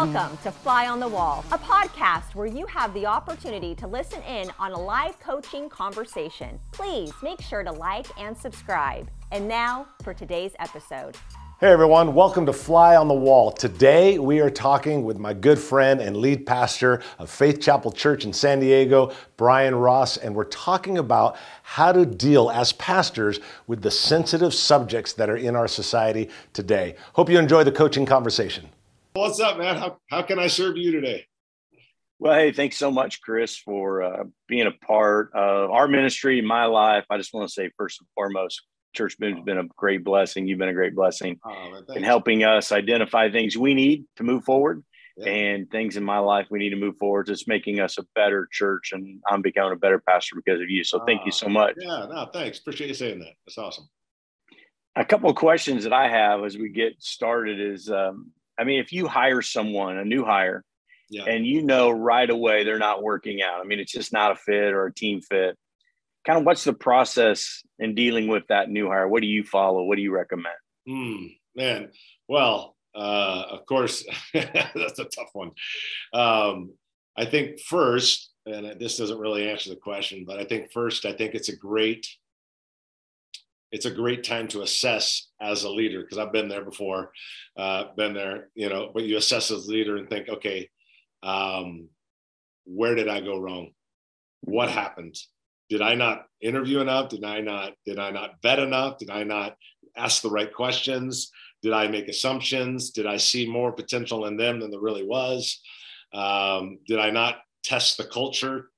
[0.00, 4.22] Welcome to Fly on the Wall, a podcast where you have the opportunity to listen
[4.22, 6.58] in on a live coaching conversation.
[6.72, 9.10] Please make sure to like and subscribe.
[9.30, 11.18] And now for today's episode.
[11.60, 13.52] Hey everyone, welcome to Fly on the Wall.
[13.52, 18.24] Today we are talking with my good friend and lead pastor of Faith Chapel Church
[18.24, 23.82] in San Diego, Brian Ross, and we're talking about how to deal as pastors with
[23.82, 26.96] the sensitive subjects that are in our society today.
[27.12, 28.70] Hope you enjoy the coaching conversation.
[29.12, 29.76] What's up, man?
[29.76, 31.26] How, how can I serve you today?
[32.20, 36.66] Well, hey, thanks so much, Chris, for uh, being a part of our ministry, my
[36.66, 37.04] life.
[37.10, 38.62] I just want to say, first and foremost,
[38.94, 40.46] Church Boom's been a great blessing.
[40.46, 44.44] You've been a great blessing oh, in helping us identify things we need to move
[44.44, 44.84] forward
[45.16, 45.28] yeah.
[45.28, 47.28] and things in my life we need to move forward.
[47.28, 50.84] It's making us a better church, and I'm becoming a better pastor because of you.
[50.84, 51.74] So thank uh, you so ah, much.
[51.78, 52.60] Yeah, no, thanks.
[52.60, 53.32] Appreciate you saying that.
[53.44, 53.88] That's awesome.
[54.94, 58.78] A couple of questions that I have as we get started is um, I mean,
[58.78, 60.62] if you hire someone, a new hire,
[61.08, 61.24] yeah.
[61.24, 64.36] and you know right away they're not working out, I mean, it's just not a
[64.36, 65.56] fit or a team fit.
[66.26, 69.08] Kind of what's the process in dealing with that new hire?
[69.08, 69.82] What do you follow?
[69.84, 70.54] What do you recommend?
[70.86, 71.88] Mm, man,
[72.28, 75.52] well, uh, of course, that's a tough one.
[76.12, 76.74] Um,
[77.16, 81.12] I think first, and this doesn't really answer the question, but I think first, I
[81.12, 82.06] think it's a great
[83.72, 87.12] it's a great time to assess as a leader because I've been there before,
[87.56, 88.90] uh, been there, you know.
[88.92, 90.68] But you assess as a leader and think, okay,
[91.22, 91.88] um,
[92.64, 93.70] where did I go wrong?
[94.42, 95.16] What happened?
[95.68, 97.10] Did I not interview enough?
[97.10, 97.72] Did I not?
[97.86, 98.98] Did I not vet enough?
[98.98, 99.56] Did I not
[99.96, 101.30] ask the right questions?
[101.62, 102.90] Did I make assumptions?
[102.90, 105.60] Did I see more potential in them than there really was?
[106.12, 108.70] Um, did I not test the culture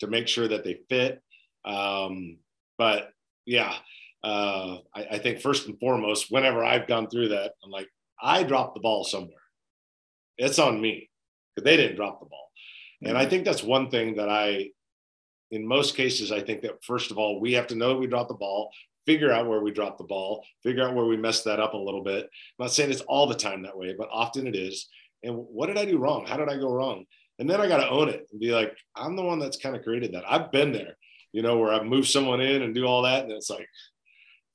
[0.00, 1.20] to make sure that they fit?
[1.64, 2.38] Um,
[2.78, 3.10] but
[3.44, 3.74] yeah,
[4.22, 7.88] uh, I, I, think first and foremost, whenever I've gone through that, I'm like,
[8.20, 9.34] I dropped the ball somewhere.
[10.38, 11.10] It's on me
[11.54, 12.50] because they didn't drop the ball.
[13.02, 13.30] And I mm-hmm.
[13.30, 14.70] think that's one thing that I,
[15.50, 18.06] in most cases, I think that first of all, we have to know that we
[18.06, 18.70] dropped the ball,
[19.06, 21.78] figure out where we dropped the ball, figure out where we messed that up a
[21.78, 22.24] little bit.
[22.24, 24.88] I'm not saying it's all the time that way, but often it is.
[25.22, 26.26] And what did I do wrong?
[26.26, 27.04] How did I go wrong?
[27.38, 29.76] And then I got to own it and be like, I'm the one that's kind
[29.76, 30.24] of created that.
[30.26, 30.96] I've been there,
[31.32, 33.24] you know, where I've moved someone in and do all that.
[33.24, 33.68] And it's like,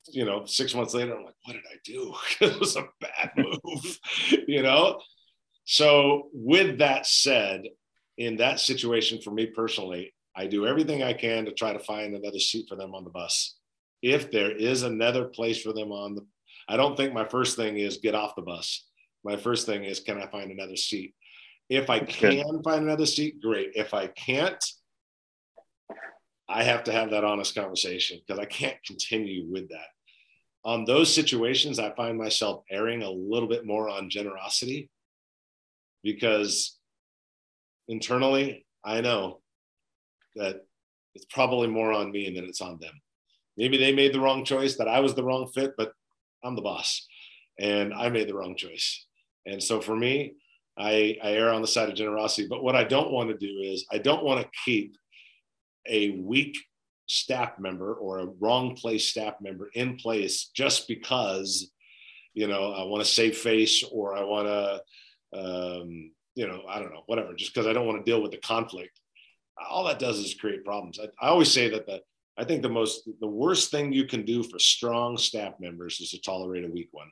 [0.08, 2.14] you know, six months later, I'm like, what did I do?
[2.40, 3.98] it was a bad move,
[4.46, 5.00] you know?
[5.64, 7.62] So, with that said,
[8.18, 12.14] in that situation for me personally, I do everything I can to try to find
[12.14, 13.56] another seat for them on the bus.
[14.02, 16.26] If there is another place for them on the,
[16.68, 18.86] I don't think my first thing is get off the bus.
[19.24, 21.14] My first thing is, can I find another seat?
[21.68, 23.72] If I can find another seat, great.
[23.74, 24.62] If I can't,
[26.52, 29.86] I have to have that honest conversation because I can't continue with that.
[30.64, 34.90] On those situations, I find myself erring a little bit more on generosity
[36.02, 36.78] because
[37.88, 39.40] internally, I know
[40.36, 40.66] that
[41.14, 42.94] it's probably more on me than it's on them.
[43.56, 45.92] Maybe they made the wrong choice, that I was the wrong fit, but
[46.44, 47.06] I'm the boss
[47.58, 49.06] and I made the wrong choice.
[49.46, 50.34] And so for me,
[50.78, 52.46] I, I err on the side of generosity.
[52.48, 54.96] But what I don't want to do is I don't want to keep
[55.86, 56.56] a weak
[57.06, 61.70] staff member or a wrong place staff member in place just because
[62.32, 64.80] you know i want to save face or i want to
[65.38, 68.30] um, you know i don't know whatever just because i don't want to deal with
[68.30, 68.98] the conflict.
[69.70, 70.98] All that does is create problems.
[70.98, 72.00] I, I, always say that the
[72.38, 76.10] i think the most the worst thing you can do for strong staff members is
[76.10, 77.10] to tolerate a weak one.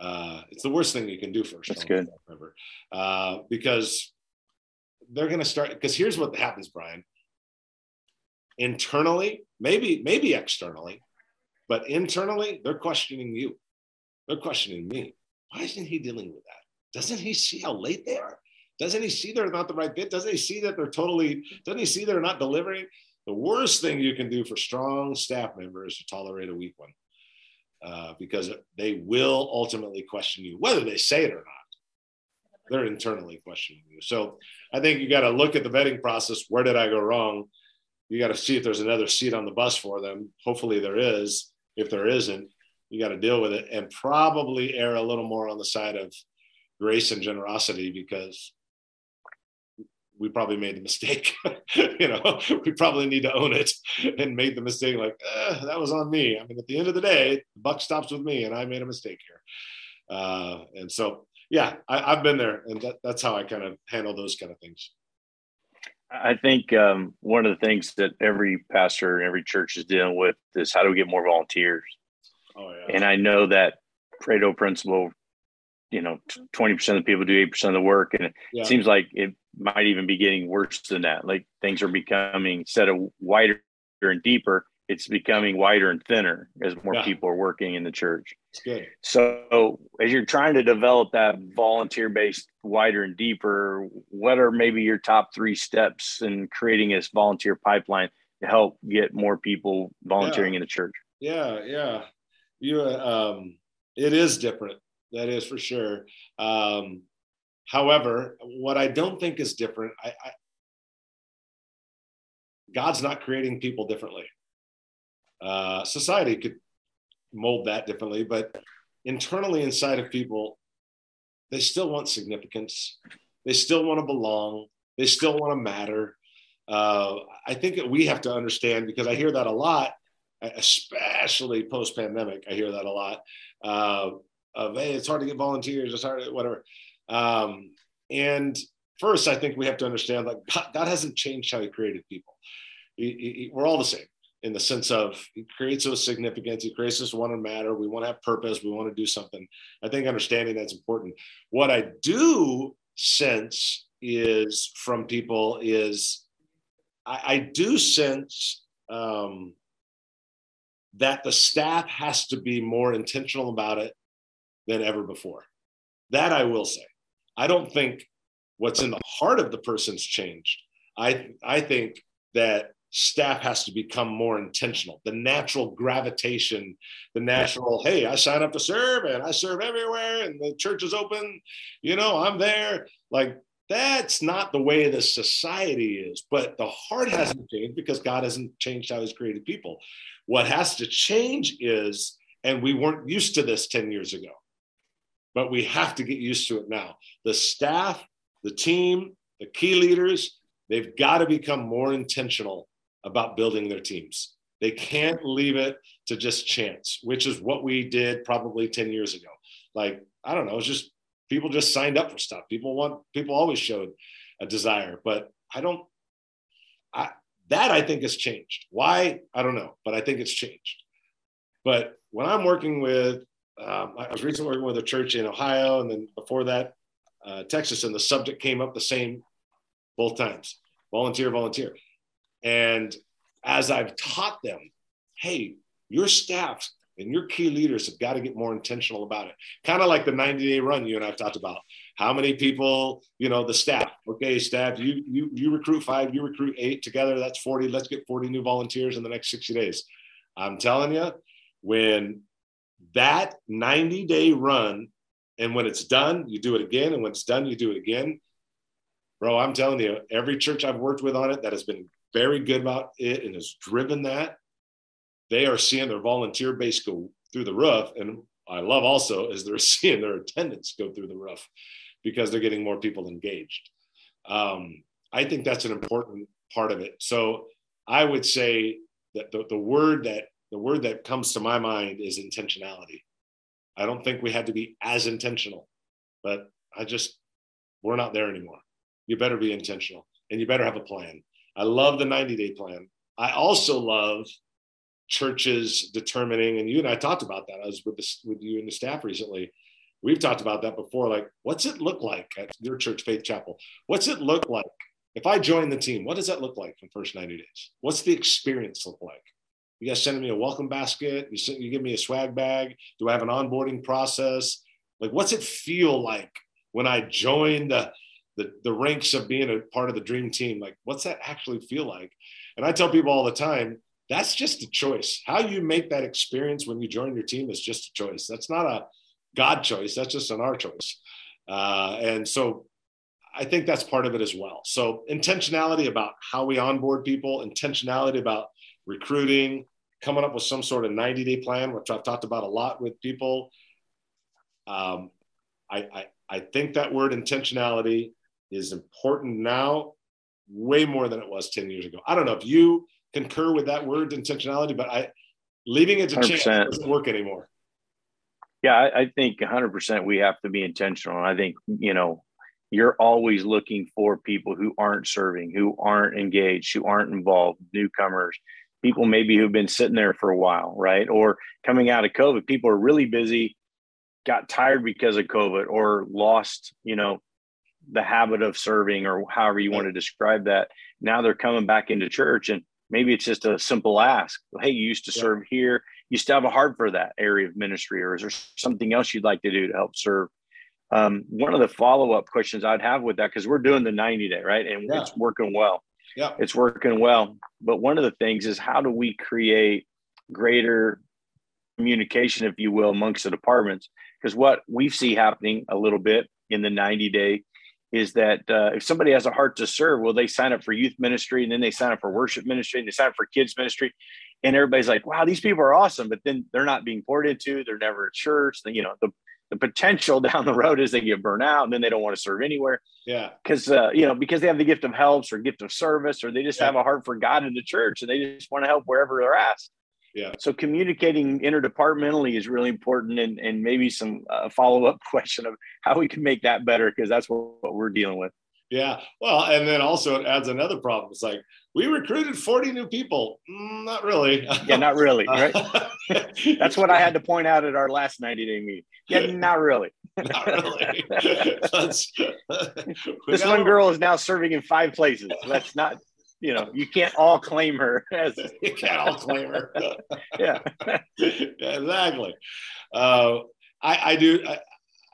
[0.00, 2.54] Uh, it's the worst thing you can do for a strong staff member.
[2.92, 4.12] Uh, because
[5.12, 7.04] they're going to start because here's what happens brian
[8.58, 11.02] internally, maybe maybe externally,
[11.68, 13.58] but internally they're questioning you.
[14.28, 15.14] They're questioning me.
[15.52, 16.98] Why isn't he dealing with that?
[16.98, 18.38] Doesn't he see how late they are?
[18.78, 20.10] Doesn't he see they're not the right fit?
[20.10, 21.44] Doesn't he see that they're totally?
[21.64, 22.86] Doesn't he see they're not delivering?
[23.26, 26.74] The worst thing you can do for strong staff members is to tolerate a weak
[26.78, 26.92] one,
[27.84, 31.44] uh, because they will ultimately question you, whether they say it or not
[32.70, 34.00] they're internally questioning you.
[34.00, 34.38] So
[34.72, 36.44] I think you got to look at the vetting process.
[36.48, 37.46] Where did I go wrong?
[38.10, 40.30] You got to see if there's another seat on the bus for them.
[40.44, 41.52] Hopefully there is.
[41.76, 42.52] If there isn't,
[42.90, 45.96] you got to deal with it and probably err a little more on the side
[45.96, 46.12] of
[46.80, 48.52] grace and generosity because
[50.18, 51.34] we probably made the mistake.
[51.74, 53.70] you know, we probably need to own it
[54.18, 56.36] and made the mistake like, eh, that was on me.
[56.36, 58.64] I mean, at the end of the day, the buck stops with me and I
[58.64, 60.18] made a mistake here.
[60.18, 63.78] Uh, and so, yeah, I, have been there and that, that's how I kind of
[63.88, 64.90] handle those kind of things.
[66.12, 70.16] I think um, one of the things that every pastor and every church is dealing
[70.16, 71.84] with is how do we get more volunteers?
[72.56, 72.96] Oh, yeah.
[72.96, 73.74] And I know that
[74.22, 75.12] Pareto principle
[75.90, 76.18] you know,
[76.54, 78.14] 20% of the people do 8% of the work.
[78.14, 78.64] And it yeah.
[78.64, 81.24] seems like it might even be getting worse than that.
[81.24, 83.60] Like things are becoming, instead of wider
[84.00, 87.04] and deeper, it's becoming wider and thinner as more yeah.
[87.04, 88.34] people are working in the church.
[89.02, 94.82] So as you're trying to develop that volunteer based wider and deeper, what are maybe
[94.82, 98.10] your top three steps in creating this volunteer pipeline
[98.42, 100.58] to help get more people volunteering yeah.
[100.58, 100.94] in the church?
[101.20, 102.02] Yeah, yeah.
[102.58, 103.56] You um
[103.96, 104.80] it is different
[105.12, 106.06] that is for sure.
[106.38, 107.02] Um,
[107.66, 110.30] however, what I don't think is different, I, I,
[112.74, 114.24] God's not creating people differently.
[115.40, 116.56] Uh, society could
[117.32, 118.54] mold that differently, but
[119.04, 120.58] internally inside of people,
[121.50, 122.98] they still want significance.
[123.44, 124.66] They still want to belong.
[124.98, 126.16] They still want to matter.
[126.68, 127.16] Uh,
[127.46, 129.92] I think that we have to understand because I hear that a lot,
[130.42, 132.44] especially post pandemic.
[132.48, 133.22] I hear that a lot.
[133.64, 134.10] Uh,
[134.54, 136.64] of hey, it's hard to get volunteers, it's hard, whatever.
[137.08, 137.72] Um,
[138.10, 138.56] and
[138.98, 142.04] first, I think we have to understand like God, God hasn't changed how He created
[142.08, 142.34] people.
[142.96, 144.06] He, he, we're all the same
[144.42, 146.64] in the sense of He creates us significance.
[146.64, 147.74] He creates us want to matter.
[147.74, 148.62] We want to have purpose.
[148.62, 149.46] We want to do something.
[149.82, 151.14] I think understanding that's important.
[151.50, 156.24] What I do sense is from people is
[157.06, 159.54] I, I do sense um,
[160.96, 163.94] that the staff has to be more intentional about it
[164.66, 165.44] than ever before.
[166.10, 166.86] That I will say.
[167.36, 168.06] I don't think
[168.56, 170.58] what's in the heart of the person's changed.
[170.98, 172.02] I I think
[172.34, 175.00] that staff has to become more intentional.
[175.04, 176.76] The natural gravitation,
[177.14, 180.82] the natural, hey, I sign up to serve and I serve everywhere and the church
[180.82, 181.40] is open,
[181.82, 182.88] you know, I'm there.
[183.10, 183.38] Like
[183.68, 188.58] that's not the way the society is, but the heart hasn't changed because God hasn't
[188.58, 189.78] changed how he's created people.
[190.26, 194.32] What has to change is, and we weren't used to this 10 years ago,
[195.34, 196.96] but we have to get used to it now.
[197.24, 198.04] The staff,
[198.42, 202.66] the team, the key leaders, they've got to become more intentional
[203.04, 204.34] about building their teams.
[204.60, 209.14] They can't leave it to just chance, which is what we did probably 10 years
[209.14, 209.28] ago.
[209.74, 210.90] Like, I don't know, it's just
[211.30, 212.42] people just signed up for stuff.
[212.50, 213.90] People want, people always showed
[214.40, 215.84] a desire, but I don't,
[216.94, 217.10] I,
[217.48, 218.66] that I think has changed.
[218.70, 219.20] Why?
[219.34, 220.82] I don't know, but I think it's changed.
[221.64, 223.24] But when I'm working with
[223.60, 226.74] um, I was recently working with a church in Ohio, and then before that,
[227.26, 229.22] uh, Texas, and the subject came up the same
[229.96, 230.58] both times
[230.90, 231.74] volunteer, volunteer.
[232.42, 232.94] And
[233.44, 234.70] as I've taught them,
[235.16, 235.56] hey,
[235.88, 239.34] your staff and your key leaders have got to get more intentional about it.
[239.64, 241.58] Kind of like the 90 day run you and I've talked about.
[241.96, 246.22] How many people, you know, the staff, okay, staff, you, you, you recruit five, you
[246.22, 247.68] recruit eight together, that's 40.
[247.68, 249.84] Let's get 40 new volunteers in the next 60 days.
[250.36, 251.12] I'm telling you,
[251.62, 252.22] when
[252.94, 254.88] that 90 day run,
[255.40, 256.92] and when it's done, you do it again.
[256.92, 258.20] And when it's done, you do it again.
[259.20, 262.40] Bro, I'm telling you, every church I've worked with on it that has been very
[262.40, 264.36] good about it and has driven that,
[265.30, 267.90] they are seeing their volunteer base go through the roof.
[267.96, 271.46] And I love also is they're seeing their attendance go through the roof
[272.02, 273.70] because they're getting more people engaged.
[274.28, 276.96] Um, I think that's an important part of it.
[276.98, 277.46] So
[277.86, 278.78] I would say
[279.14, 283.02] that the, the word that the word that comes to my mind is intentionality.
[283.76, 285.68] I don't think we had to be as intentional,
[286.22, 287.18] but I just,
[287.82, 288.58] we're not there anymore.
[289.06, 291.22] You better be intentional and you better have a plan.
[291.60, 292.88] I love the 90 day plan.
[293.18, 294.26] I also love
[295.08, 297.60] churches determining, and you and I talked about that.
[297.62, 299.52] I was with, this, with you and the staff recently.
[300.02, 301.10] We've talked about that before.
[301.10, 303.58] Like, what's it look like at your church, Faith Chapel?
[303.88, 304.64] What's it look like?
[305.14, 307.70] If I join the team, what does that look like for the first 90 days?
[307.82, 309.22] What's the experience look like?
[309.80, 311.28] You guys sending me a welcome basket?
[311.30, 312.74] You, send, you give me a swag bag?
[312.98, 314.62] Do I have an onboarding process?
[314.98, 316.32] Like, what's it feel like
[316.72, 317.92] when I join the,
[318.36, 320.60] the, the ranks of being a part of the dream team?
[320.60, 322.12] Like, what's that actually feel like?
[322.56, 325.22] And I tell people all the time, that's just a choice.
[325.24, 328.26] How you make that experience when you join your team is just a choice.
[328.26, 328.86] That's not a
[329.36, 329.94] God choice.
[329.94, 331.00] That's just an our choice.
[331.48, 332.66] Uh, and so
[333.34, 334.62] I think that's part of it as well.
[334.64, 338.48] So intentionality about how we onboard people, intentionality about
[338.86, 339.66] recruiting,
[340.02, 342.80] coming up with some sort of 90 day plan, which I've talked about a lot
[342.80, 343.50] with people.
[344.66, 345.10] Um,
[345.70, 348.12] I, I, I think that word intentionality
[348.50, 349.92] is important now,
[350.48, 351.98] way more than it was 10 years ago.
[352.06, 355.10] I don't know if you concur with that word intentionality, but I
[355.66, 356.22] leaving it to 100%.
[356.38, 357.48] chance doesn't work anymore.
[358.62, 361.18] Yeah, I, I think 100% we have to be intentional.
[361.18, 362.22] And I think, you know,
[362.70, 368.38] you're always looking for people who aren't serving, who aren't engaged, who aren't involved, newcomers
[368.82, 371.08] people maybe who've been sitting there for a while, right?
[371.08, 373.56] Or coming out of COVID, people are really busy.
[374.26, 377.18] got tired because of COVID or lost, you know,
[377.92, 380.68] the habit of serving or however you want to describe that.
[381.00, 384.40] Now they're coming back into church and maybe it's just a simple ask.
[384.60, 385.22] Hey, you used to yeah.
[385.22, 385.82] serve here.
[386.10, 389.14] You still have a heart for that area of ministry, or is there something else
[389.14, 390.28] you'd like to do to help serve?
[390.90, 393.92] Um, one of the follow up questions I'd have with that, because we're doing the
[393.92, 394.66] 90 day, right?
[394.66, 395.02] And yeah.
[395.02, 395.84] it's working well.
[396.16, 396.32] Yeah.
[396.40, 397.36] It's working well.
[397.60, 399.86] But one of the things is how do we create
[400.32, 401.00] greater
[401.78, 403.88] communication, if you will, amongst the departments?
[404.20, 407.44] Because what we see happening a little bit in the 90 day
[407.92, 410.72] is that uh, if somebody has a heart to serve, well, they sign up for
[410.72, 413.26] youth ministry and then they sign up for worship ministry and they sign up for
[413.26, 413.92] kids ministry.
[414.42, 416.08] And everybody's like, wow, these people are awesome.
[416.08, 418.60] But then they're not being poured into, they're never at church.
[418.64, 419.08] You know, the,
[419.50, 422.14] the potential down the road is they get burnt out and then they don't want
[422.14, 422.80] to serve anywhere.
[423.06, 423.30] Yeah.
[423.42, 426.22] Because, uh, you know, because they have the gift of helps or gift of service
[426.22, 426.66] or they just yeah.
[426.66, 429.18] have a heart for God in the church and they just want to help wherever
[429.20, 429.70] they're asked.
[430.14, 430.32] Yeah.
[430.38, 435.54] So communicating interdepartmentally is really important, and and maybe some uh, follow up question of
[435.82, 438.32] how we can make that better because that's what, what we're dealing with.
[438.70, 439.00] Yeah.
[439.20, 441.10] Well, and then also it adds another problem.
[441.10, 441.40] It's like
[441.74, 443.40] we recruited 40 new people.
[443.50, 444.46] Mm, not really.
[444.66, 445.26] Yeah, not really.
[445.26, 445.52] Right.
[446.58, 448.84] That's what I had to point out at our last 90 day meeting.
[449.08, 449.90] Yeah, not really.
[450.16, 451.04] not really.
[453.26, 455.30] this one girl is now serving in five places.
[455.48, 455.96] That's not
[456.40, 459.72] you know, you can't all claim her as you can't all claim her.
[460.38, 460.58] yeah.
[461.18, 462.34] exactly.
[462.94, 463.40] Uh,
[463.82, 464.42] I, I do.
[464.46, 464.58] I,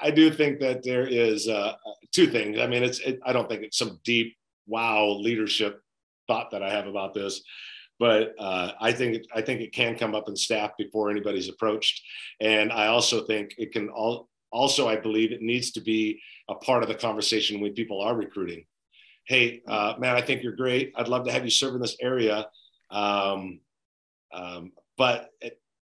[0.01, 1.75] I, do think that there is uh,
[2.13, 2.59] two things.
[2.59, 3.01] I mean, it's.
[3.01, 5.81] It, I don't think it's some deep wow leadership
[6.27, 7.43] thought that I have about this,
[7.99, 12.03] but uh, I think I think it can come up in staff before anybody's approached,
[12.41, 14.29] and I also think it can all.
[14.53, 18.15] Also, I believe it needs to be a part of the conversation when people are
[18.15, 18.65] recruiting
[19.27, 20.93] hey, uh, man, I think you're great.
[20.97, 22.47] I'd love to have you serve in this area.
[22.91, 23.61] Um,
[24.33, 25.31] um, but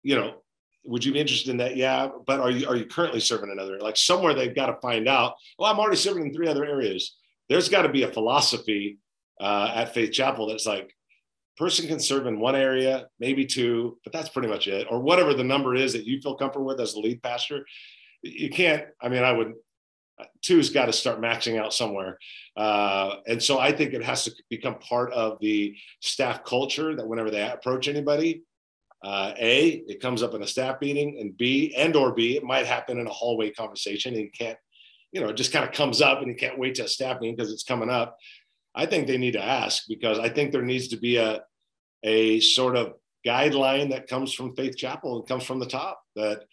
[0.02, 0.42] you know,
[0.84, 1.76] would you be interested in that?
[1.76, 3.78] Yeah, but are you are you currently serving another?
[3.78, 5.34] Like somewhere they've got to find out.
[5.58, 7.16] Well, I'm already serving in three other areas.
[7.48, 8.98] There's got to be a philosophy
[9.40, 10.94] uh, at Faith Chapel that's like,
[11.56, 15.34] person can serve in one area, maybe two, but that's pretty much it, or whatever
[15.34, 17.66] the number is that you feel comfortable with as the lead pastor.
[18.22, 18.84] You can't.
[19.00, 19.52] I mean, I would
[20.42, 22.18] two's got to start matching out somewhere.
[22.56, 27.06] Uh, and so I think it has to become part of the staff culture that
[27.06, 28.42] whenever they approach anybody,
[29.02, 32.44] uh, A, it comes up in a staff meeting, and B, and or B, it
[32.44, 34.58] might happen in a hallway conversation and you can't,
[35.10, 37.20] you know, it just kind of comes up and you can't wait to a staff
[37.20, 38.16] meeting because it's coming up.
[38.74, 41.42] I think they need to ask because I think there needs to be a,
[42.04, 42.94] a sort of
[43.26, 46.44] guideline that comes from Faith Chapel and comes from the top that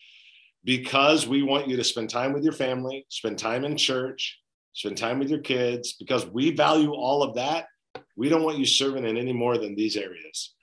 [0.64, 4.40] because we want you to spend time with your family, spend time in church,
[4.74, 7.68] spend time with your kids, because we value all of that.
[8.16, 10.54] We don't want you serving in any more than these areas.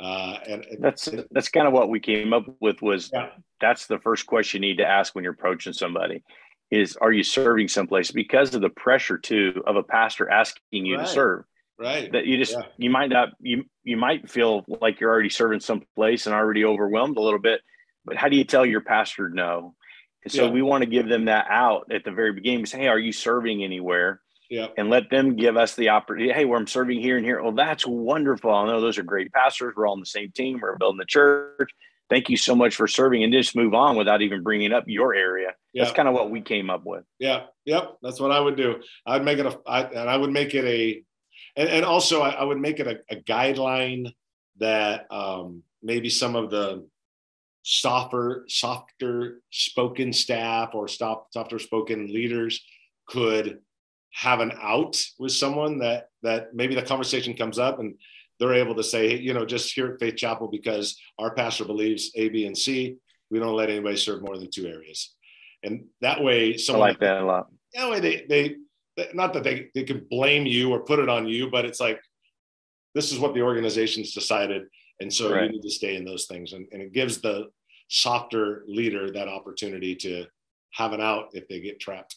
[0.00, 2.82] Uh, and, and, that's that's kind of what we came up with.
[2.82, 3.28] Was yeah.
[3.60, 6.24] that's the first question you need to ask when you're approaching somebody
[6.72, 10.96] is are you serving someplace because of the pressure too of a pastor asking you
[10.96, 11.06] right.
[11.06, 11.44] to serve
[11.78, 12.62] right that you just yeah.
[12.78, 17.16] you might not you you might feel like you're already serving someplace and already overwhelmed
[17.18, 17.60] a little bit
[18.04, 19.74] but how do you tell your pastor no?
[20.24, 20.50] And so yeah.
[20.50, 22.66] we want to give them that out at the very beginning.
[22.66, 24.20] Say, hey, are you serving anywhere?
[24.48, 24.68] Yeah.
[24.76, 26.32] And let them give us the opportunity.
[26.32, 27.40] Hey, where I'm serving here and here.
[27.40, 28.52] Oh, that's wonderful.
[28.52, 29.74] I know those are great pastors.
[29.76, 30.60] We're all on the same team.
[30.60, 31.70] We're building the church.
[32.10, 35.14] Thank you so much for serving and just move on without even bringing up your
[35.14, 35.54] area.
[35.72, 35.84] Yeah.
[35.84, 37.04] That's kind of what we came up with.
[37.18, 37.44] Yeah.
[37.64, 37.96] Yep.
[38.02, 38.82] That's what I would do.
[39.06, 41.02] I'd make it a, I, and I would make it a,
[41.56, 44.12] and, and also I, I would make it a, a guideline
[44.58, 46.86] that um, maybe some of the
[47.62, 52.64] softer, softer spoken staff or stop, softer spoken leaders
[53.08, 53.60] could
[54.12, 57.94] have an out with someone that that maybe the conversation comes up and
[58.38, 62.10] they're able to say, you know, just here at Faith Chapel because our pastor believes
[62.16, 62.96] A, B, and C,
[63.30, 65.14] we don't let anybody serve more than two areas.
[65.62, 67.48] And that way, someone I like that a lot.
[67.74, 68.56] That way, they they
[69.14, 72.00] not that they they can blame you or put it on you, but it's like
[72.94, 74.64] this is what the organization's decided
[75.02, 75.44] and so right.
[75.44, 76.52] you need to stay in those things.
[76.54, 77.48] And, and it gives the
[77.88, 80.24] softer leader that opportunity to
[80.70, 82.16] have an out if they get trapped.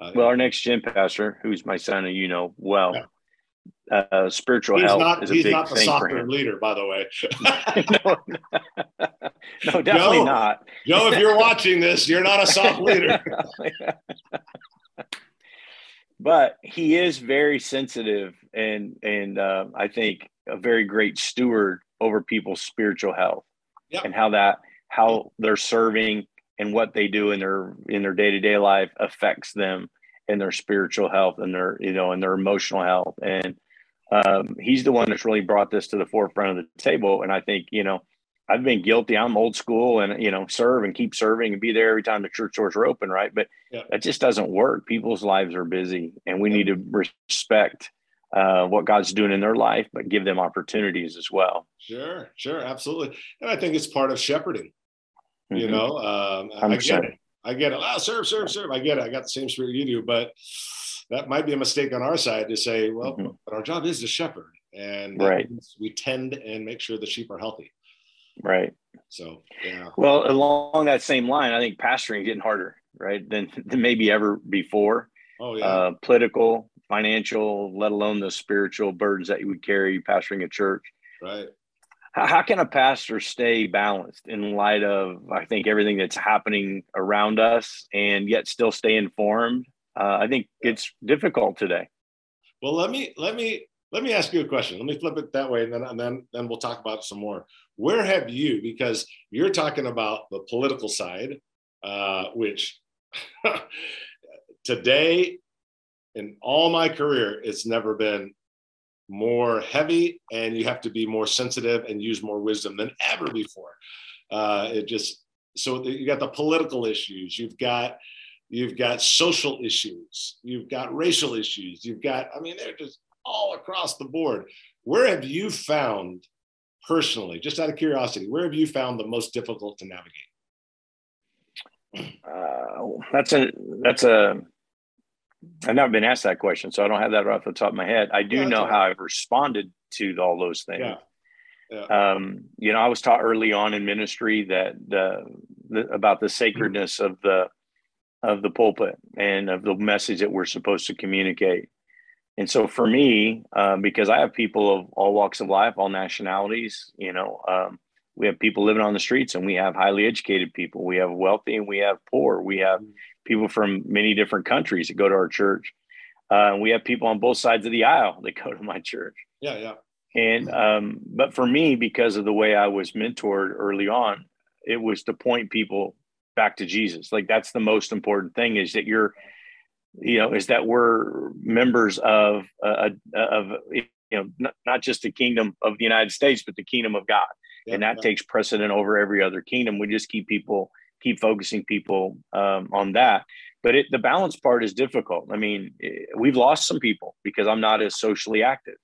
[0.00, 2.94] Uh, well, our next gen pastor, who's my son, and you know well,
[3.90, 4.04] yeah.
[4.12, 6.28] uh, spiritual he's health not, is a big not the thing softer for him.
[6.28, 7.06] leader, by the way.
[8.04, 8.16] no,
[9.64, 10.68] no, definitely Joe, not.
[10.86, 13.22] Joe, if you're watching this, you're not a soft leader.
[16.20, 22.22] but he is very sensitive, and and uh, I think a very great steward over
[22.22, 23.44] people's spiritual health
[24.04, 26.26] and how that how they're serving
[26.58, 29.88] and what they do in their in their day-to-day life affects them
[30.28, 33.56] and their spiritual health and their you know and their emotional health and
[34.12, 37.32] um, he's the one that's really brought this to the forefront of the table and
[37.32, 38.02] i think you know
[38.48, 39.16] I've been guilty.
[39.16, 42.22] I'm old school and, you know, serve and keep serving and be there every time
[42.22, 43.10] the church doors are open.
[43.10, 43.34] Right.
[43.34, 43.82] But yeah.
[43.90, 44.86] that just doesn't work.
[44.86, 47.90] People's lives are busy and we need to respect
[48.32, 51.66] uh, what God's doing in their life, but give them opportunities as well.
[51.78, 52.30] Sure.
[52.36, 52.60] Sure.
[52.60, 53.16] Absolutely.
[53.40, 54.72] And I think it's part of shepherding,
[55.52, 55.56] mm-hmm.
[55.56, 57.14] you know, um, I get it.
[57.44, 57.78] I get it.
[57.80, 58.70] Oh, serve, serve, serve.
[58.72, 59.04] I get it.
[59.04, 60.32] I got the same spirit you do, but
[61.10, 63.28] that might be a mistake on our side to say, well, mm-hmm.
[63.44, 65.48] but our job is to shepherd and right.
[65.80, 67.72] we tend and make sure the sheep are healthy.
[68.42, 68.74] Right.
[69.08, 69.88] So yeah.
[69.96, 74.10] Well, along that same line, I think pastoring is getting harder, right, than, than maybe
[74.10, 75.08] ever before.
[75.40, 75.66] Oh yeah.
[75.66, 80.82] Uh, political, financial, let alone the spiritual burdens that you would carry pastoring a church.
[81.22, 81.48] Right.
[82.12, 86.82] How, how can a pastor stay balanced in light of I think everything that's happening
[86.94, 89.66] around us and yet still stay informed?
[89.98, 91.88] Uh, I think it's difficult today.
[92.62, 94.78] Well, let me let me let me ask you a question.
[94.78, 97.04] Let me flip it that way, and then and then then we'll talk about it
[97.04, 97.46] some more.
[97.76, 98.60] Where have you?
[98.62, 101.40] Because you're talking about the political side,
[101.82, 102.80] uh, which
[104.64, 105.38] today,
[106.16, 108.34] in all my career, it's never been
[109.08, 113.30] more heavy, and you have to be more sensitive and use more wisdom than ever
[113.30, 113.74] before.
[114.30, 115.22] Uh, it just
[115.56, 117.98] so you got the political issues, you've got
[118.48, 123.54] you've got social issues, you've got racial issues, you've got I mean they're just all
[123.54, 124.46] across the board.
[124.84, 126.26] Where have you found
[126.88, 130.12] personally, just out of curiosity, where have you found the most difficult to navigate?
[132.24, 132.82] Uh,
[133.12, 133.50] that's a
[133.82, 134.40] that's a
[135.66, 137.74] I've never been asked that question, so I don't have that off the top of
[137.74, 138.10] my head.
[138.12, 138.70] I do yeah, know right.
[138.70, 140.80] how I've responded to all those things.
[140.80, 140.96] Yeah.
[141.70, 142.12] Yeah.
[142.12, 145.24] Um, you know, I was taught early on in ministry that the,
[145.68, 147.12] the about the sacredness mm-hmm.
[147.12, 147.46] of the
[148.22, 151.68] of the pulpit and of the message that we're supposed to communicate.
[152.38, 155.88] And so for me, um, because I have people of all walks of life, all
[155.88, 157.78] nationalities, you know, um,
[158.14, 160.84] we have people living on the streets and we have highly educated people.
[160.84, 162.40] We have wealthy and we have poor.
[162.40, 162.80] We have
[163.26, 165.72] people from many different countries that go to our church.
[166.30, 168.80] Uh, and we have people on both sides of the aisle that go to my
[168.80, 169.14] church.
[169.40, 169.74] Yeah, yeah.
[170.14, 174.24] And um, but for me, because of the way I was mentored early on,
[174.64, 175.94] it was to point people
[176.34, 177.12] back to Jesus.
[177.12, 179.12] Like that's the most important thing is that you're
[180.00, 185.10] you know, is that we're members of uh, of you know not, not just the
[185.10, 187.26] kingdom of the United States, but the kingdom of God,
[187.66, 188.02] yeah, and that yeah.
[188.02, 189.78] takes precedent over every other kingdom.
[189.78, 190.70] We just keep people
[191.06, 193.24] keep focusing people um, on that.
[193.62, 195.28] But it, the balance part is difficult.
[195.32, 198.78] I mean, it, we've lost some people because I'm not as socially active.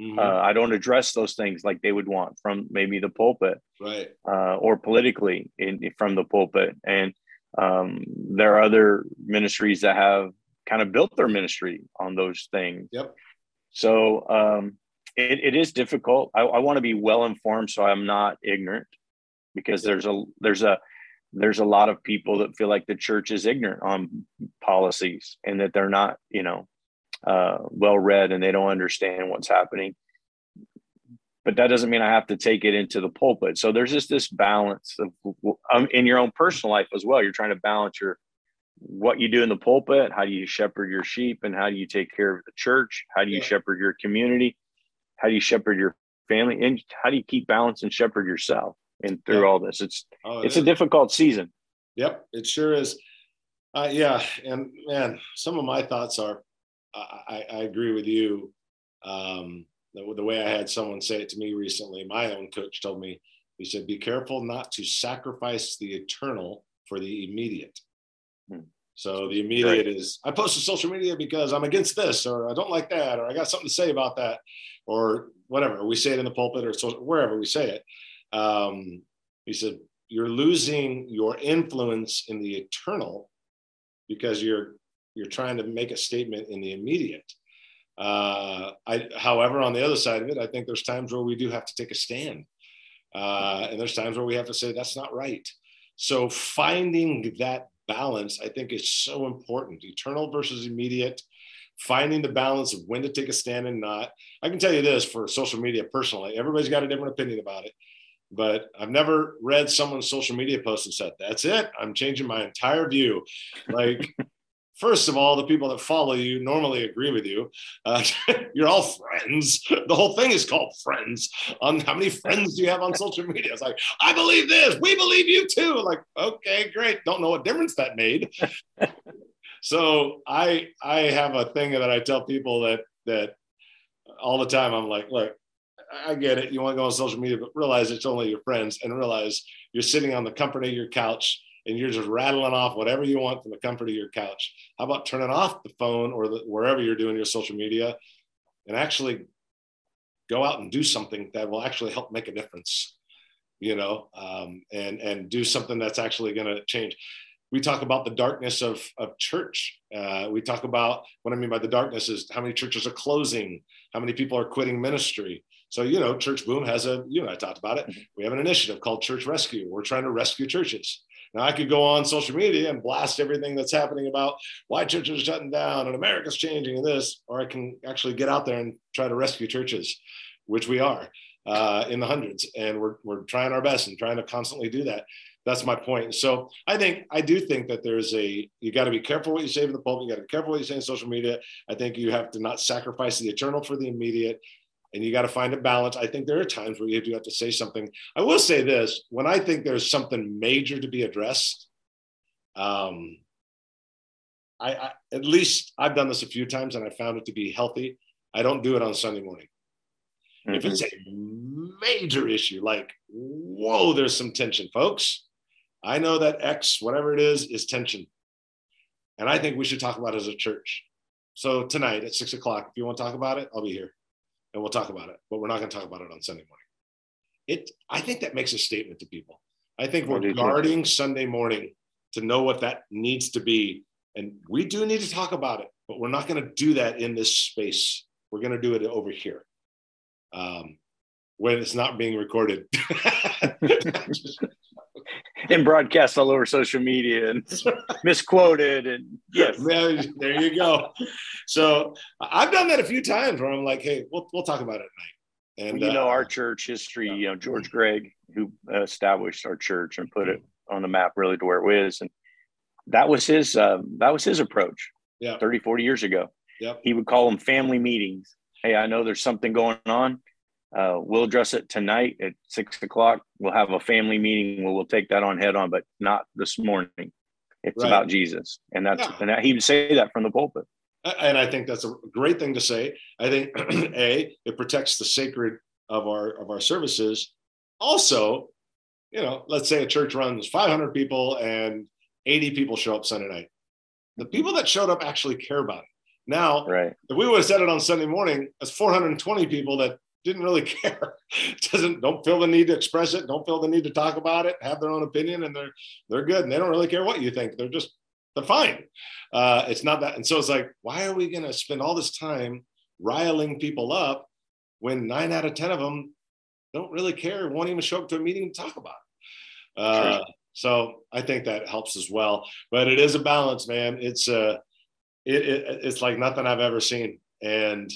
[0.00, 0.18] Mm-hmm.
[0.18, 4.08] Uh, I don't address those things like they would want from maybe the pulpit, right,
[4.28, 6.76] uh, or politically in, from the pulpit.
[6.84, 7.12] And
[7.56, 8.04] um,
[8.36, 10.30] there are other ministries that have
[10.68, 12.88] kind of built their ministry on those things.
[12.92, 13.14] Yep.
[13.70, 14.74] So um,
[15.16, 16.30] it, it is difficult.
[16.34, 18.86] I, I want to be well informed so I'm not ignorant
[19.54, 20.78] because there's a there's a
[21.32, 24.26] there's a lot of people that feel like the church is ignorant on
[24.62, 26.66] policies and that they're not you know
[27.26, 29.94] uh, well read and they don't understand what's happening
[31.44, 34.08] but that doesn't mean i have to take it into the pulpit so there's just
[34.08, 35.34] this balance of
[35.72, 38.18] um, in your own personal life as well you're trying to balance your
[38.80, 41.76] what you do in the pulpit, how do you shepherd your sheep, and how do
[41.76, 43.04] you take care of the church?
[43.14, 43.44] How do you yeah.
[43.44, 44.56] shepherd your community?
[45.16, 45.96] How do you shepherd your
[46.28, 46.64] family?
[46.64, 48.76] And how do you keep balance and shepherd yourself?
[49.02, 49.46] And through yeah.
[49.46, 50.62] all this, it's oh, it it's is.
[50.62, 51.52] a difficult season.
[51.96, 52.98] Yep, it sure is.
[53.74, 56.42] Uh, yeah, and man, some of my thoughts are,
[56.94, 58.52] I, I agree with you.
[59.04, 62.82] Um, the, the way I had someone say it to me recently, my own coach
[62.82, 63.20] told me,
[63.56, 67.78] he said, "Be careful not to sacrifice the eternal for the immediate."
[68.50, 68.60] Hmm.
[68.94, 69.96] So the immediate right.
[69.96, 73.18] is I post to social media because I'm against this, or I don't like that,
[73.18, 74.40] or I got something to say about that,
[74.86, 75.84] or whatever.
[75.86, 77.84] We say it in the pulpit or so, wherever we say it.
[78.32, 79.02] Um,
[79.46, 83.30] he said, You're losing your influence in the eternal
[84.08, 84.74] because you're
[85.14, 87.32] you're trying to make a statement in the immediate.
[87.98, 91.34] Uh, I, however, on the other side of it, I think there's times where we
[91.34, 92.44] do have to take a stand,
[93.14, 95.46] uh, and there's times where we have to say that's not right.
[95.96, 99.82] So finding that balance, I think, is so important.
[99.82, 101.20] Eternal versus immediate,
[101.80, 104.12] finding the balance of when to take a stand and not.
[104.42, 107.64] I can tell you this for social media personally, everybody's got a different opinion about
[107.64, 107.72] it.
[108.30, 111.70] But I've never read someone's social media post and said, that's it.
[111.80, 113.24] I'm changing my entire view.
[113.68, 114.14] Like,
[114.78, 117.50] first of all, the people that follow you normally agree with you.
[117.84, 118.02] Uh,
[118.54, 119.64] you're all friends.
[119.68, 121.30] The whole thing is called friends.
[121.60, 123.52] On how many friends do you have on social media?
[123.52, 124.78] It's like, I believe this.
[124.80, 125.74] We believe you too.
[125.74, 127.04] Like, okay, great.
[127.04, 128.30] Don't know what difference that made.
[129.62, 133.34] so I I have a thing that I tell people that that
[134.20, 134.74] all the time.
[134.74, 135.32] I'm like, look,
[136.06, 136.52] I get it.
[136.52, 139.44] You want to go on social media, but realize it's only your friends and realize
[139.72, 143.18] you're sitting on the comfort of your couch and you're just rattling off whatever you
[143.18, 144.54] want from the comfort of your couch.
[144.78, 147.96] How about turning off the phone or the, wherever you're doing your social media
[148.66, 149.26] and actually
[150.28, 152.96] go out and do something that will actually help make a difference,
[153.60, 156.96] you know, um, and, and do something that's actually going to change.
[157.50, 159.78] We talk about the darkness of, of church.
[159.94, 162.90] Uh, we talk about what I mean by the darkness is how many churches are
[162.90, 163.62] closing,
[163.94, 165.44] how many people are quitting ministry.
[165.70, 167.86] So, you know, Church Boom has a, you know, I talked about it.
[167.86, 168.00] Mm-hmm.
[168.16, 169.68] We have an initiative called Church Rescue.
[169.68, 171.02] We're trying to rescue churches.
[171.34, 174.34] Now, I could go on social media and blast everything that's happening about
[174.68, 178.30] why churches are shutting down and America's changing and this, or I can actually get
[178.30, 180.00] out there and try to rescue churches,
[180.46, 181.08] which we are
[181.46, 182.50] uh, in the hundreds.
[182.56, 185.04] And we're, we're trying our best and trying to constantly do that.
[185.44, 186.14] That's my point.
[186.14, 189.42] So I think, I do think that there's a, you got to be careful what
[189.42, 190.04] you say in the pulpit.
[190.04, 191.38] You got to be careful what you say in social media.
[191.70, 194.40] I think you have to not sacrifice the eternal for the immediate
[194.94, 195.96] and you got to find a balance.
[195.96, 197.88] I think there are times where you do have to say something.
[198.16, 201.66] I will say this: when I think there's something major to be addressed,
[202.56, 203.18] um,
[204.60, 207.32] I, I, at least I've done this a few times and I found it to
[207.32, 207.98] be healthy.
[208.34, 209.46] I don't do it on Sunday morning.
[210.46, 210.54] Mm-hmm.
[210.54, 210.90] If it's a
[211.80, 215.24] major issue, like whoa, there's some tension, folks.
[215.84, 218.06] I know that X, whatever it is, is tension,
[219.18, 220.84] and I think we should talk about it as a church.
[221.34, 223.92] So tonight at six o'clock, if you want to talk about it, I'll be here
[224.58, 226.44] and we'll talk about it, but we're not going to talk about it on Sunday
[226.48, 226.66] morning.
[227.46, 229.40] It, I think that makes a statement to people.
[229.78, 231.74] I think we're guarding Sunday morning
[232.14, 233.84] to know what that needs to be.
[234.16, 237.00] And we do need to talk about it, but we're not going to do that
[237.00, 238.04] in this space.
[238.32, 239.44] We're going to do it over here
[240.32, 240.78] um,
[241.36, 242.64] when it's not being recorded.
[245.50, 247.44] and broadcast all over social media and
[248.04, 249.56] misquoted and yes.
[249.68, 250.92] There, there, you go.
[251.46, 254.76] So i've done that a few times where i'm like hey we'll, we'll talk about
[254.76, 255.70] it at night.
[255.70, 259.56] And well, you know uh, our church history you know george gregg who established our
[259.56, 262.10] church and put it on the map really to where it is and
[262.88, 265.38] that was his uh, that was his approach yeah.
[265.38, 266.28] 30 40 years ago.
[266.60, 266.80] Yep.
[266.82, 268.34] he would call them family meetings.
[268.62, 270.20] Hey i know there's something going on
[270.76, 273.22] uh, we'll address it tonight at six o'clock.
[273.38, 276.58] We'll have a family meeting where we'll take that on head on, but not this
[276.58, 277.12] morning.
[277.62, 277.88] It's right.
[277.88, 279.16] about Jesus, and that's yeah.
[279.20, 280.64] and that, he would say that from the pulpit.
[281.18, 282.96] And I think that's a great thing to say.
[283.18, 287.32] I think a it protects the sacred of our of our services.
[287.80, 288.48] Also,
[289.10, 291.86] you know, let's say a church runs 500 people and
[292.26, 293.48] 80 people show up Sunday night.
[294.18, 295.88] The people that showed up actually care about it.
[296.26, 296.92] Now, right.
[297.08, 300.62] if we would have said it on Sunday morning, that's 420 people that didn't really
[300.82, 301.14] care.
[301.70, 303.26] Doesn't don't feel the need to express it.
[303.26, 304.56] Don't feel the need to talk about it.
[304.60, 305.72] Have their own opinion, and they're
[306.08, 307.56] they're good, and they don't really care what you think.
[307.56, 307.90] They're just
[308.34, 308.84] they're fine.
[309.32, 311.94] Uh, it's not that, and so it's like, why are we going to spend all
[311.94, 312.64] this time
[313.00, 314.28] riling people up
[314.80, 316.14] when nine out of ten of them
[316.74, 318.94] don't really care, won't even show up to a meeting to talk about
[319.76, 319.80] it?
[319.80, 322.44] Uh, so I think that helps as well.
[322.70, 323.98] But it is a balance, man.
[324.00, 324.58] It's uh,
[325.24, 327.90] it, it it's like nothing I've ever seen, and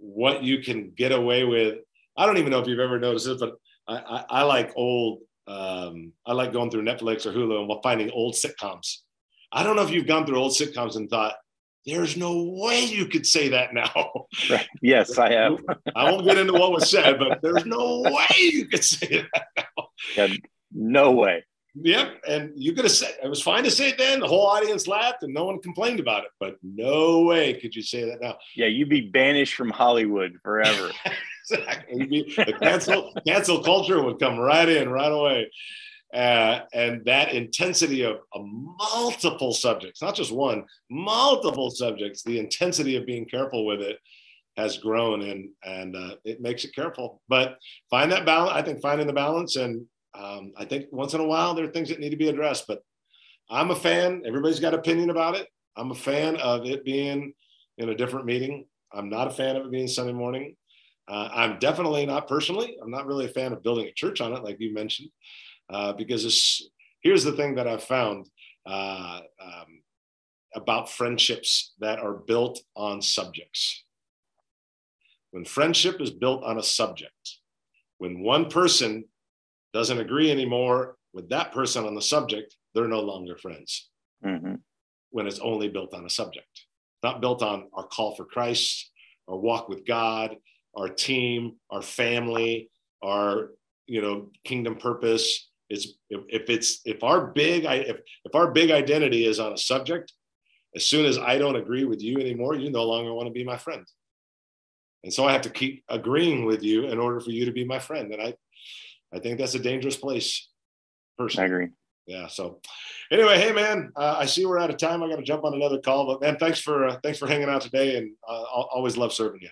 [0.00, 1.78] what you can get away with.
[2.16, 3.54] I don't even know if you've ever noticed this, but
[3.86, 5.20] I, I, I like old.
[5.46, 8.98] Um, I like going through Netflix or Hulu and finding old sitcoms.
[9.50, 11.34] I don't know if you've gone through old sitcoms and thought,
[11.86, 14.26] there's no way you could say that now.
[14.50, 14.66] Right.
[14.82, 15.58] Yes, I have.
[15.96, 19.44] I won't get into what was said, but there's no way you could say that
[19.56, 19.88] now.
[20.16, 20.28] Yeah,
[20.72, 21.44] no way.
[21.82, 22.22] Yep.
[22.26, 24.20] And you could have said it was fine to say it then.
[24.20, 26.30] The whole audience laughed and no one complained about it.
[26.40, 28.36] But no way could you say that now.
[28.56, 30.90] Yeah, you'd be banished from Hollywood forever.
[31.50, 32.06] exactly.
[32.06, 35.50] Be, the cancel cancel culture would come right in right away.
[36.14, 42.96] Uh, and that intensity of, of, multiple subjects, not just one, multiple subjects, the intensity
[42.96, 43.98] of being careful with it
[44.56, 47.20] has grown and and uh, it makes it careful.
[47.28, 47.58] But
[47.90, 48.52] find that balance.
[48.54, 51.70] I think finding the balance and um, I think once in a while there are
[51.70, 52.82] things that need to be addressed, but
[53.50, 54.22] I'm a fan.
[54.26, 55.48] Everybody's got opinion about it.
[55.76, 57.32] I'm a fan of it being
[57.78, 58.66] in a different meeting.
[58.92, 60.56] I'm not a fan of it being Sunday morning.
[61.08, 62.76] Uh, I'm definitely not personally.
[62.82, 65.08] I'm not really a fan of building a church on it, like you mentioned,
[65.70, 66.68] uh, because it's,
[67.00, 68.28] here's the thing that I've found
[68.66, 69.82] uh, um,
[70.54, 73.84] about friendships that are built on subjects.
[75.30, 77.38] When friendship is built on a subject,
[77.98, 79.04] when one person
[79.72, 83.88] doesn't agree anymore with that person on the subject, they're no longer friends.
[84.24, 84.54] Mm-hmm.
[85.10, 86.48] When it's only built on a subject,
[87.02, 88.90] not built on our call for Christ,
[89.26, 90.36] our walk with God,
[90.76, 92.70] our team, our family,
[93.02, 93.50] our
[93.86, 95.48] you know kingdom purpose.
[95.70, 99.58] It's if, if it's if our big if if our big identity is on a
[99.58, 100.12] subject,
[100.74, 103.44] as soon as I don't agree with you anymore, you no longer want to be
[103.44, 103.84] my friend.
[105.04, 107.64] and so I have to keep agreeing with you in order for you to be
[107.64, 108.12] my friend.
[108.12, 108.34] And I,
[109.12, 110.48] I think that's a dangerous place.
[111.16, 111.44] Personally.
[111.44, 111.68] I agree.
[112.06, 112.26] Yeah.
[112.26, 112.60] So,
[113.12, 115.02] anyway, hey man, uh, I see we're out of time.
[115.02, 117.48] I got to jump on another call, but man, thanks for uh, thanks for hanging
[117.48, 119.50] out today, and uh, always love serving you.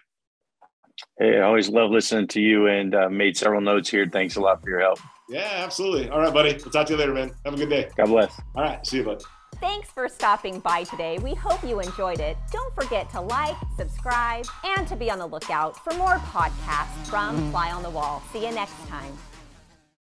[1.19, 4.09] Hey, I always love listening to you, and uh, made several notes here.
[4.11, 4.99] Thanks a lot for your help.
[5.29, 6.09] Yeah, absolutely.
[6.09, 6.53] All right, buddy.
[6.53, 7.33] We'll talk to you later, man.
[7.45, 7.89] Have a good day.
[7.97, 8.41] God bless.
[8.55, 8.87] All right.
[8.87, 9.23] See you, bud.
[9.61, 11.19] Thanks for stopping by today.
[11.19, 12.37] We hope you enjoyed it.
[12.53, 17.51] Don't forget to like, subscribe, and to be on the lookout for more podcasts from
[17.51, 18.23] Fly on the Wall.
[18.33, 19.13] See you next time.